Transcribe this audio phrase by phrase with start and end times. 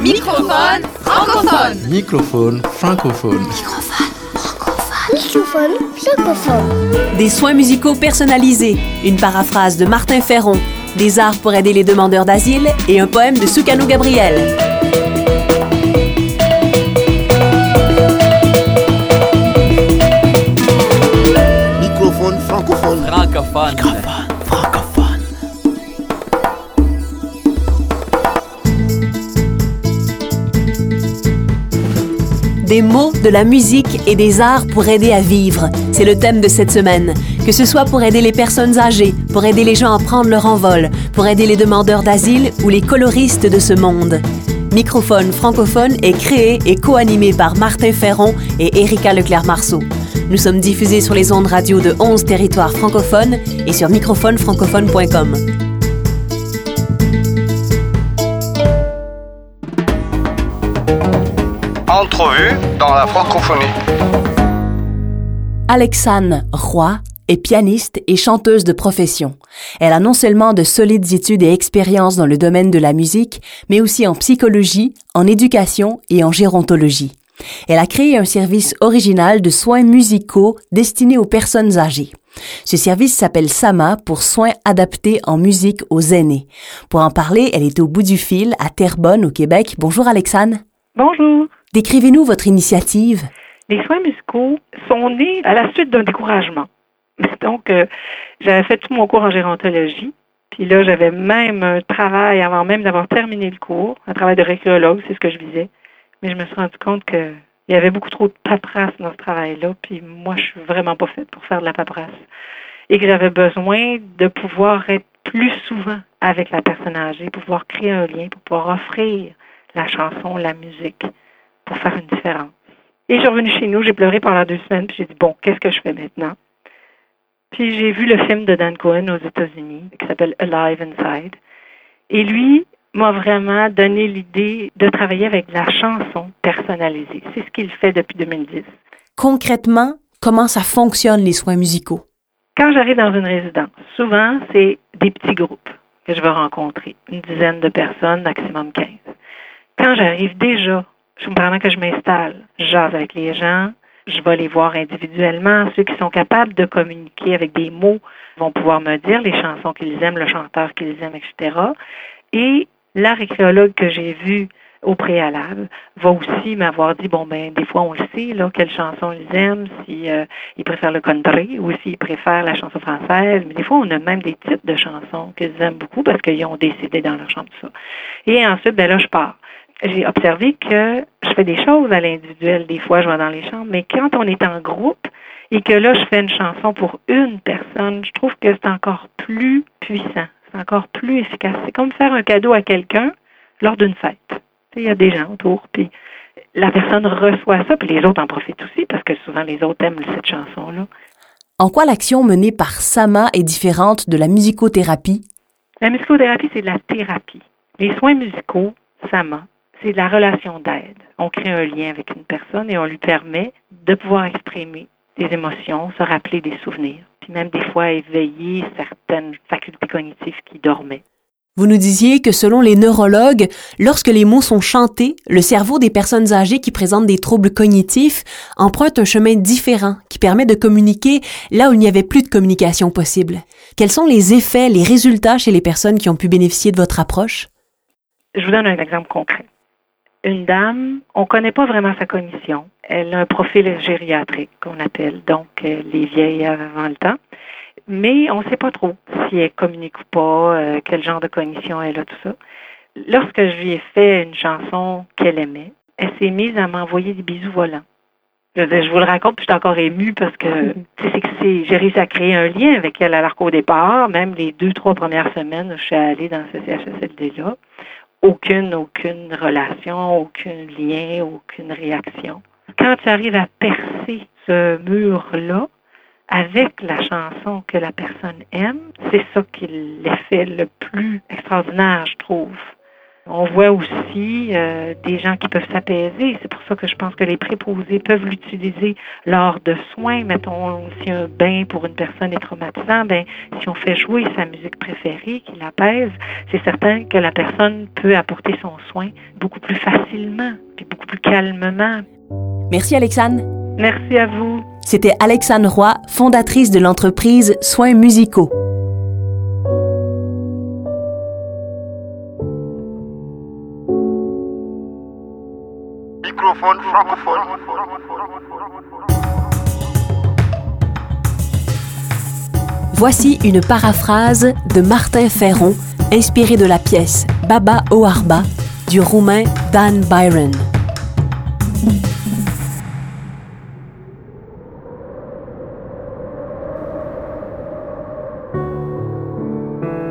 [0.00, 1.78] Microphone francophone.
[1.90, 3.46] Microphone francophone.
[5.12, 7.16] Microphone francophone.
[7.18, 10.58] Des soins musicaux personnalisés, une paraphrase de Martin Ferron,
[10.96, 14.56] des arts pour aider les demandeurs d'asile et un poème de Soukano Gabriel.
[21.78, 23.04] Microphone francophone.
[23.06, 23.76] Francophone.
[23.76, 23.99] francophone.
[32.70, 35.68] Des mots, de la musique et des arts pour aider à vivre.
[35.90, 37.14] C'est le thème de cette semaine.
[37.44, 40.46] Que ce soit pour aider les personnes âgées, pour aider les gens à prendre leur
[40.46, 44.20] envol, pour aider les demandeurs d'asile ou les coloristes de ce monde.
[44.72, 49.80] Microphone francophone est créé et co-animé par Martin Ferron et Erika Leclerc-Marceau.
[50.30, 55.59] Nous sommes diffusés sur les ondes radio de 11 territoires francophones et sur microphonefrancophone.com.
[62.00, 63.66] Entrevue dans la francophonie.
[65.68, 69.36] Alexane Roy est pianiste et chanteuse de profession.
[69.80, 73.42] Elle a non seulement de solides études et expériences dans le domaine de la musique,
[73.68, 77.12] mais aussi en psychologie, en éducation et en gérontologie.
[77.68, 82.12] Elle a créé un service original de soins musicaux destinés aux personnes âgées.
[82.64, 86.46] Ce service s'appelle SAMA pour soins adaptés en musique aux aînés.
[86.88, 89.74] Pour en parler, elle est au bout du fil à Terrebonne au Québec.
[89.76, 90.64] Bonjour Alexane.
[90.96, 91.46] Bonjour.
[91.72, 93.20] Décrivez-nous votre initiative.
[93.68, 96.66] Les soins musicaux sont nés à la suite d'un découragement.
[97.40, 97.86] Donc, euh,
[98.40, 100.12] j'avais fait tout mon cours en gérontologie.
[100.50, 104.42] Puis là, j'avais même un travail avant même d'avoir terminé le cours, un travail de
[104.42, 105.68] récréologue, c'est ce que je visais.
[106.22, 107.34] Mais je me suis rendu compte que
[107.68, 109.74] il y avait beaucoup trop de paperasse dans ce travail-là.
[109.82, 112.10] Puis moi, je suis vraiment pas faite pour faire de la paperasse.
[112.88, 117.68] Et que j'avais besoin de pouvoir être plus souvent avec la personne âgée, pour pouvoir
[117.68, 119.34] créer un lien, pour pouvoir offrir
[119.74, 121.04] la chanson, la musique,
[121.64, 122.50] pour faire une différence.
[123.08, 125.36] Et je suis revenue chez nous, j'ai pleuré pendant deux semaines, puis j'ai dit, bon,
[125.42, 126.34] qu'est-ce que je fais maintenant?
[127.50, 131.34] Puis j'ai vu le film de Dan Cohen aux États-Unis, qui s'appelle Alive Inside.
[132.08, 137.22] Et lui m'a vraiment donné l'idée de travailler avec la chanson personnalisée.
[137.34, 138.62] C'est ce qu'il fait depuis 2010.
[139.16, 142.06] Concrètement, comment ça fonctionne les soins musicaux?
[142.56, 145.68] Quand j'arrive dans une résidence, souvent, c'est des petits groupes
[146.04, 148.86] que je vais rencontrer, une dizaine de personnes, maximum 15.
[149.82, 150.84] Quand j'arrive déjà,
[151.34, 153.72] pendant que je m'installe, je jase avec les gens,
[154.06, 155.70] je vais les voir individuellement.
[155.74, 157.98] Ceux qui sont capables de communiquer avec des mots
[158.36, 161.56] vont pouvoir me dire les chansons qu'ils aiment, le chanteur qu'ils aiment, etc.
[162.34, 164.48] Et la récréologue que j'ai vue
[164.82, 168.70] au préalable va aussi m'avoir dit bon ben des fois on le sait là quelle
[168.70, 170.24] chanson ils aiment si euh,
[170.56, 173.44] ils préfèrent le country ou s'ils préfèrent la chanson française.
[173.46, 176.44] Mais des fois on a même des types de chansons qu'ils aiment beaucoup parce qu'ils
[176.44, 177.68] ont décidé dans leur chambre ça.
[178.26, 179.36] Et ensuite ben là je pars
[179.82, 183.42] j'ai observé que je fais des choses à l'individuel des fois je vais dans les
[183.50, 185.06] chambres mais quand on est en groupe
[185.50, 189.08] et que là je fais une chanson pour une personne je trouve que c'est encore
[189.16, 193.12] plus puissant c'est encore plus efficace c'est comme faire un cadeau à quelqu'un
[193.60, 194.40] lors d'une fête
[194.76, 195.90] il y a des gens autour, puis
[196.54, 199.84] la personne reçoit ça, puis les autres en profitent aussi, parce que souvent les autres
[199.84, 200.86] aiment cette chanson-là.
[201.58, 205.22] En quoi l'action menée par Sama est différente de la musicothérapie?
[205.80, 207.42] La musicothérapie, c'est de la thérapie.
[207.78, 208.74] Les soins musicaux,
[209.10, 209.46] Sama,
[209.82, 210.98] c'est la relation d'aide.
[211.18, 213.52] On crée un lien avec une personne et on lui permet
[213.86, 219.34] de pouvoir exprimer des émotions, se rappeler des souvenirs, puis même des fois éveiller certaines
[219.48, 221.02] facultés cognitives qui dormaient.
[221.56, 223.48] Vous nous disiez que selon les neurologues,
[223.78, 228.22] lorsque les mots sont chantés, le cerveau des personnes âgées qui présentent des troubles cognitifs
[228.56, 231.20] emprunte un chemin différent qui permet de communiquer
[231.50, 233.40] là où il n'y avait plus de communication possible.
[233.76, 237.00] Quels sont les effets, les résultats chez les personnes qui ont pu bénéficier de votre
[237.00, 237.48] approche?
[238.36, 239.44] Je vous donne un exemple concret.
[240.22, 242.68] Une dame, on ne connaît pas vraiment sa cognition.
[242.82, 247.16] Elle a un profil gériatrique qu'on appelle, donc euh, les vieilles avant le temps
[247.90, 248.94] mais on ne sait pas trop
[249.28, 252.34] si elle communique ou pas, euh, quel genre de cognition elle a, tout ça.
[253.08, 257.22] Lorsque je lui ai fait une chanson qu'elle aimait, elle s'est mise à m'envoyer des
[257.22, 257.82] bisous volants.
[258.56, 262.06] Je, vous le raconte, puis je suis encore émue parce que que j'ai réussi à
[262.06, 265.78] créer un lien avec elle alors qu'au départ, même les deux, trois premières semaines où
[265.78, 267.56] je suis allée dans ce CHSLD-là,
[268.22, 272.42] aucune, aucune relation, aucun lien, aucune réaction.
[272.78, 275.68] Quand tu arrives à percer ce mur-là,
[276.28, 282.16] avec la chanson que la personne aime, c'est ça qui l'effet le plus extraordinaire, je
[282.16, 282.56] trouve.
[283.26, 286.38] On voit aussi euh, des gens qui peuvent s'apaiser.
[286.40, 288.96] C'est pour ça que je pense que les préposés peuvent l'utiliser
[289.26, 290.24] lors de soins.
[290.24, 293.24] Mettons, si un bain pour une personne est traumatisant, ben,
[293.60, 296.10] si on fait jouer sa musique préférée qui l'apaise,
[296.50, 301.18] c'est certain que la personne peut apporter son soin beaucoup plus facilement, puis beaucoup plus
[301.18, 302.00] calmement.
[302.70, 303.42] Merci Alexandre.
[303.78, 304.62] Merci à vous.
[304.82, 308.50] C'était Alexandre Roy, fondatrice de l'entreprise Soins musicaux.
[316.54, 316.78] Francophone.
[322.94, 325.74] Voici une paraphrase de Martin Ferron,
[326.12, 328.42] inspirée de la pièce Baba Oarba
[328.88, 330.50] du roumain Dan Byron.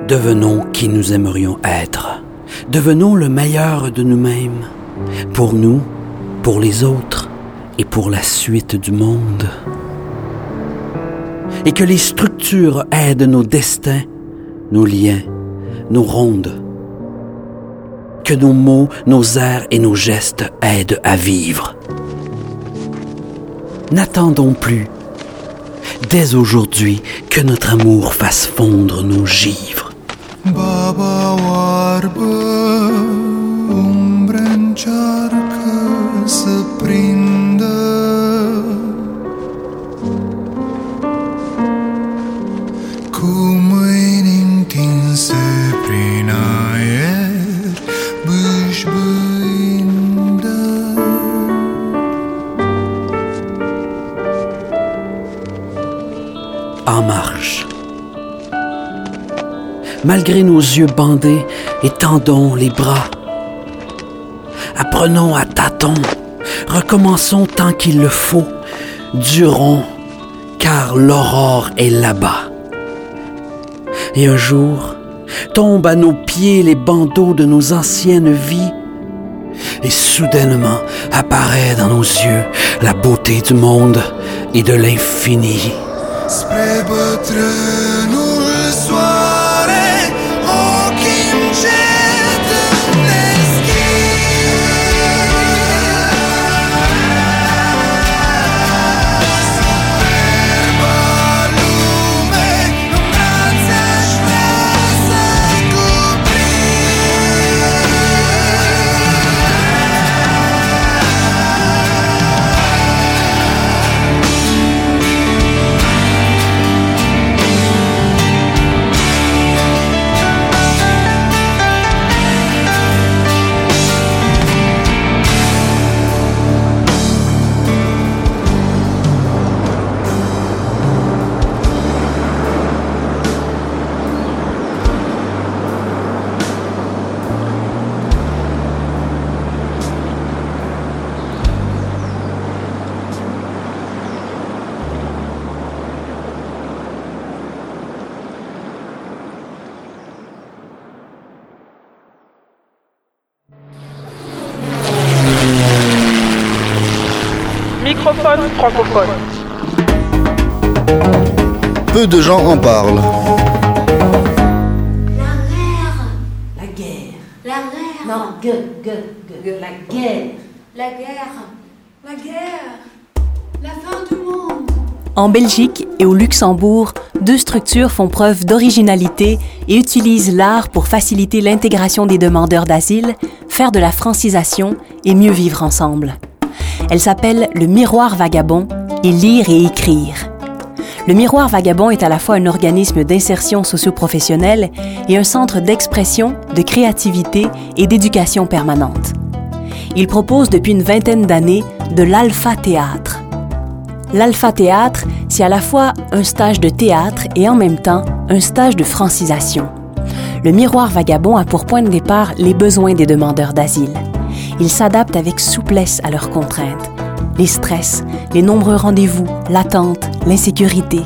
[0.07, 2.23] Devenons qui nous aimerions être.
[2.69, 4.65] Devenons le meilleur de nous-mêmes.
[5.33, 5.81] Pour nous,
[6.43, 7.29] pour les autres
[7.77, 9.49] et pour la suite du monde.
[11.65, 14.03] Et que les structures aident nos destins,
[14.71, 15.21] nos liens,
[15.89, 16.61] nos rondes.
[18.23, 21.75] Que nos mots, nos airs et nos gestes aident à vivre.
[23.91, 24.87] N'attendons plus,
[26.09, 29.91] dès aujourd'hui, que notre amour fasse fondre nos givres.
[30.45, 31.29] Baba
[34.79, 35.48] încearcă
[56.85, 57.65] En marche.
[60.05, 61.43] Malgré nos yeux bandés,
[61.81, 63.18] étendons les bras.
[64.79, 65.93] Apprenons à tâtons.
[66.69, 68.47] Recommençons tant qu'il le faut.
[69.13, 69.83] Durons,
[70.57, 72.49] car l'aurore est là-bas.
[74.15, 74.95] Et un jour,
[75.53, 78.71] tombent à nos pieds les bandeaux de nos anciennes vies.
[79.83, 80.79] Et soudainement
[81.11, 82.45] apparaît dans nos yeux
[82.81, 84.01] la beauté du monde
[84.53, 85.73] et de l'infini.
[158.47, 159.09] Francophone.
[161.93, 163.01] Peu de gens en parlent.
[166.57, 167.15] La guerre.
[167.45, 168.07] La guerre.
[168.07, 169.03] Non, gueule, gueule,
[169.43, 169.59] gueule.
[169.59, 170.27] La guerre.
[170.75, 171.33] La guerre.
[172.05, 172.79] La guerre.
[173.61, 174.69] La fin du monde.
[175.15, 181.41] En Belgique et au Luxembourg, deux structures font preuve d'originalité et utilisent l'art pour faciliter
[181.41, 183.15] l'intégration des demandeurs d'asile,
[183.49, 186.17] faire de la francisation et mieux vivre ensemble.
[186.89, 188.67] Elles s'appellent le Miroir Vagabond
[189.03, 190.29] et Lire et Écrire.
[191.07, 194.69] Le Miroir Vagabond est à la fois un organisme d'insertion socio-professionnelle
[195.07, 197.47] et un centre d'expression, de créativité
[197.77, 199.13] et d'éducation permanente.
[199.95, 201.63] Il propose depuis une vingtaine d'années
[201.95, 203.21] de l'alpha théâtre.
[204.13, 208.39] L'alpha théâtre, c'est à la fois un stage de théâtre et en même temps un
[208.39, 209.67] stage de francisation.
[210.43, 213.93] Le miroir vagabond a pour point de départ les besoins des demandeurs d'asile.
[214.61, 216.91] Il s'adapte avec souplesse à leurs contraintes.
[217.37, 221.01] Les stress, les nombreux rendez-vous, l'attente, l'insécurité.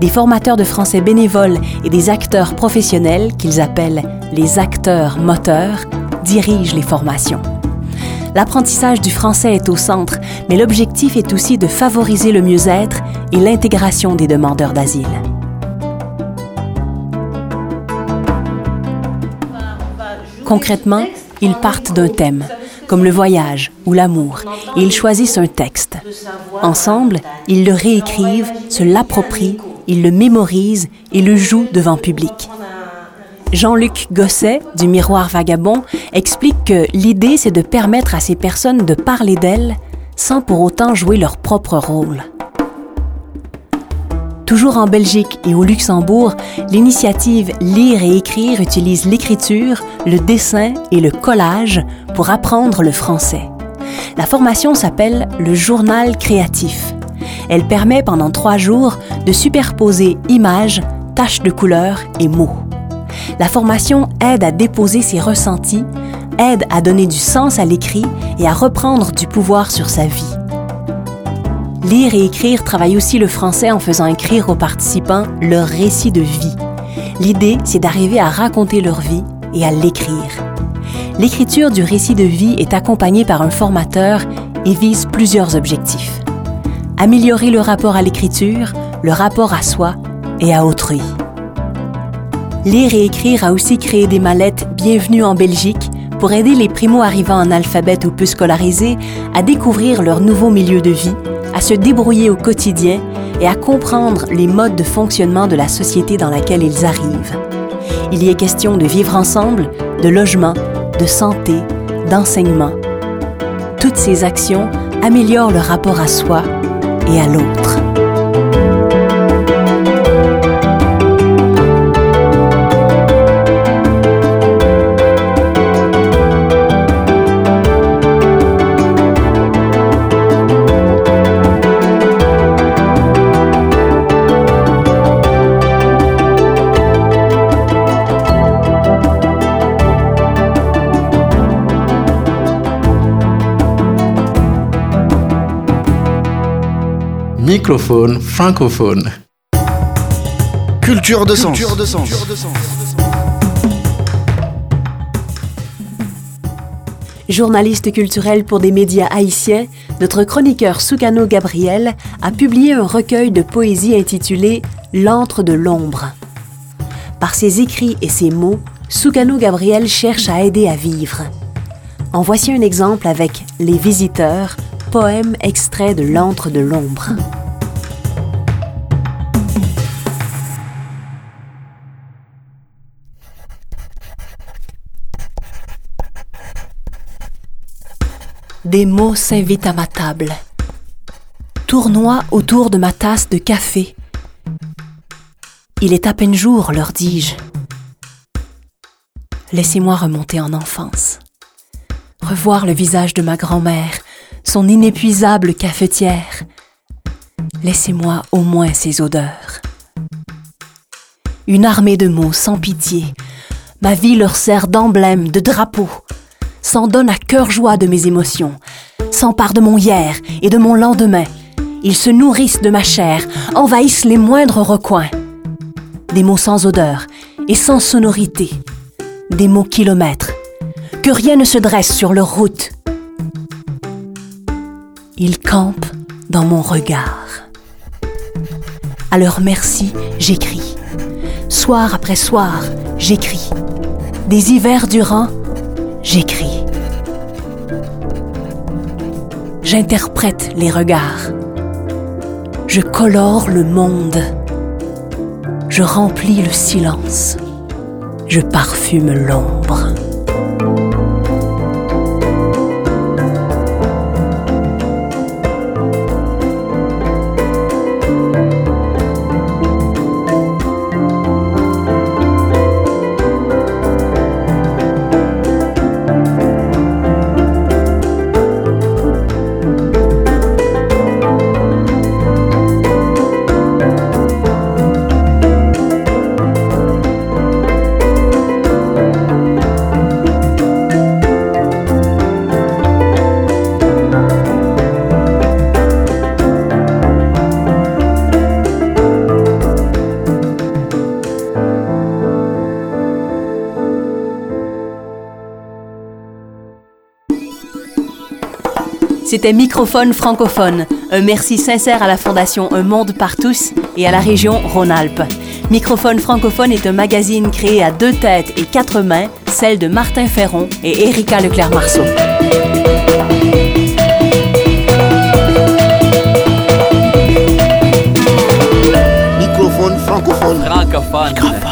[0.00, 5.84] Des formateurs de français bénévoles et des acteurs professionnels qu'ils appellent les acteurs moteurs
[6.24, 7.42] dirigent les formations.
[8.34, 10.18] L'apprentissage du français est au centre,
[10.48, 12.98] mais l'objectif est aussi de favoriser le mieux-être
[13.32, 15.06] et l'intégration des demandeurs d'asile.
[20.44, 21.04] Concrètement,
[21.42, 22.44] Ils partent d'un thème,
[22.90, 24.40] comme le voyage ou l'amour,
[24.76, 25.98] et ils choisissent un texte.
[26.60, 32.50] Ensemble, ils le réécrivent, se l'approprient, ils le mémorisent et le jouent devant public.
[33.52, 38.94] Jean-Luc Gosset, du Miroir Vagabond, explique que l'idée, c'est de permettre à ces personnes de
[38.94, 39.76] parler d'elles
[40.16, 42.24] sans pour autant jouer leur propre rôle.
[44.50, 46.34] Toujours en Belgique et au Luxembourg,
[46.72, 51.80] l'initiative Lire et écrire utilise l'écriture, le dessin et le collage
[52.16, 53.48] pour apprendre le français.
[54.16, 56.94] La formation s'appelle le journal créatif.
[57.48, 60.80] Elle permet pendant trois jours de superposer images,
[61.14, 62.56] taches de couleurs et mots.
[63.38, 65.84] La formation aide à déposer ses ressentis,
[66.40, 68.04] aide à donner du sens à l'écrit
[68.40, 70.29] et à reprendre du pouvoir sur sa vie.
[71.82, 76.20] Lire et écrire travaille aussi le français en faisant écrire aux participants leur récit de
[76.20, 76.54] vie.
[77.20, 80.44] L'idée, c'est d'arriver à raconter leur vie et à l'écrire.
[81.18, 84.20] L'écriture du récit de vie est accompagnée par un formateur
[84.66, 86.20] et vise plusieurs objectifs.
[86.98, 89.94] Améliorer le rapport à l'écriture, le rapport à soi
[90.38, 91.00] et à autrui.
[92.66, 97.40] Lire et écrire a aussi créé des mallettes Bienvenue en Belgique pour aider les primo-arrivants
[97.40, 98.98] en alphabet ou peu scolarisés
[99.34, 101.14] à découvrir leur nouveau milieu de vie
[101.54, 103.00] à se débrouiller au quotidien
[103.40, 107.36] et à comprendre les modes de fonctionnement de la société dans laquelle ils arrivent.
[108.12, 109.70] Il y est question de vivre ensemble,
[110.02, 110.54] de logement,
[110.98, 111.54] de santé,
[112.10, 112.72] d'enseignement.
[113.80, 114.68] Toutes ces actions
[115.02, 116.42] améliorent le rapport à soi
[117.08, 117.89] et à l'autre.
[147.52, 149.10] Microphone francophone.
[150.80, 151.58] Culture de sens.
[157.28, 159.66] Journaliste culturel pour des médias haïtiens,
[160.00, 166.12] notre chroniqueur Soukano Gabriel a publié un recueil de poésie intitulé L'antre de l'ombre.
[167.18, 171.24] Par ses écrits et ses mots, Soukano Gabriel cherche à aider à vivre.
[172.12, 174.56] En voici un exemple avec Les Visiteurs,
[174.92, 177.10] poème extrait de L'antre de l'ombre.
[188.70, 190.32] Des mots s'invitent à ma table.
[191.66, 193.96] Tournoie autour de ma tasse de café.
[195.80, 197.34] Il est à peine jour, leur dis-je.
[199.52, 201.18] Laissez-moi remonter en enfance.
[202.22, 203.90] Revoir le visage de ma grand-mère,
[204.44, 206.44] son inépuisable cafetière.
[207.64, 209.62] Laissez-moi au moins ses odeurs.
[211.48, 213.04] Une armée de mots sans pitié.
[213.82, 215.88] Ma vie leur sert d'emblème, de drapeau
[216.62, 218.52] s'en donne à cœur joie de mes émotions,
[219.10, 221.24] s'empare de mon hier et de mon lendemain.
[221.82, 225.08] Ils se nourrissent de ma chair, envahissent les moindres recoins.
[226.14, 227.06] Des mots sans odeur
[227.48, 228.50] et sans sonorité,
[229.30, 230.32] des mots kilomètres,
[231.02, 232.70] que rien ne se dresse sur leur route.
[235.16, 235.86] Ils campent
[236.28, 237.26] dans mon regard.
[239.10, 240.76] À leur merci, j'écris.
[241.48, 242.62] Soir après soir,
[242.98, 243.50] j'écris.
[244.28, 245.26] Des hivers durant,
[246.02, 246.64] j'écris.
[249.62, 251.30] J'interprète les regards.
[252.66, 254.18] Je colore le monde.
[255.68, 257.36] Je remplis le silence.
[258.26, 259.88] Je parfume l'ombre.
[309.30, 310.86] C'était Microphone francophone.
[311.12, 315.22] Un merci sincère à la Fondation Un Monde par tous et à la région Rhône-Alpes.
[315.70, 320.26] Microphone francophone est un magazine créé à deux têtes et quatre mains, celle de Martin
[320.26, 322.02] Ferron et Erika Leclerc-Marceau.
[329.38, 330.64] Microphone francophone.
[330.64, 331.69] Francophone.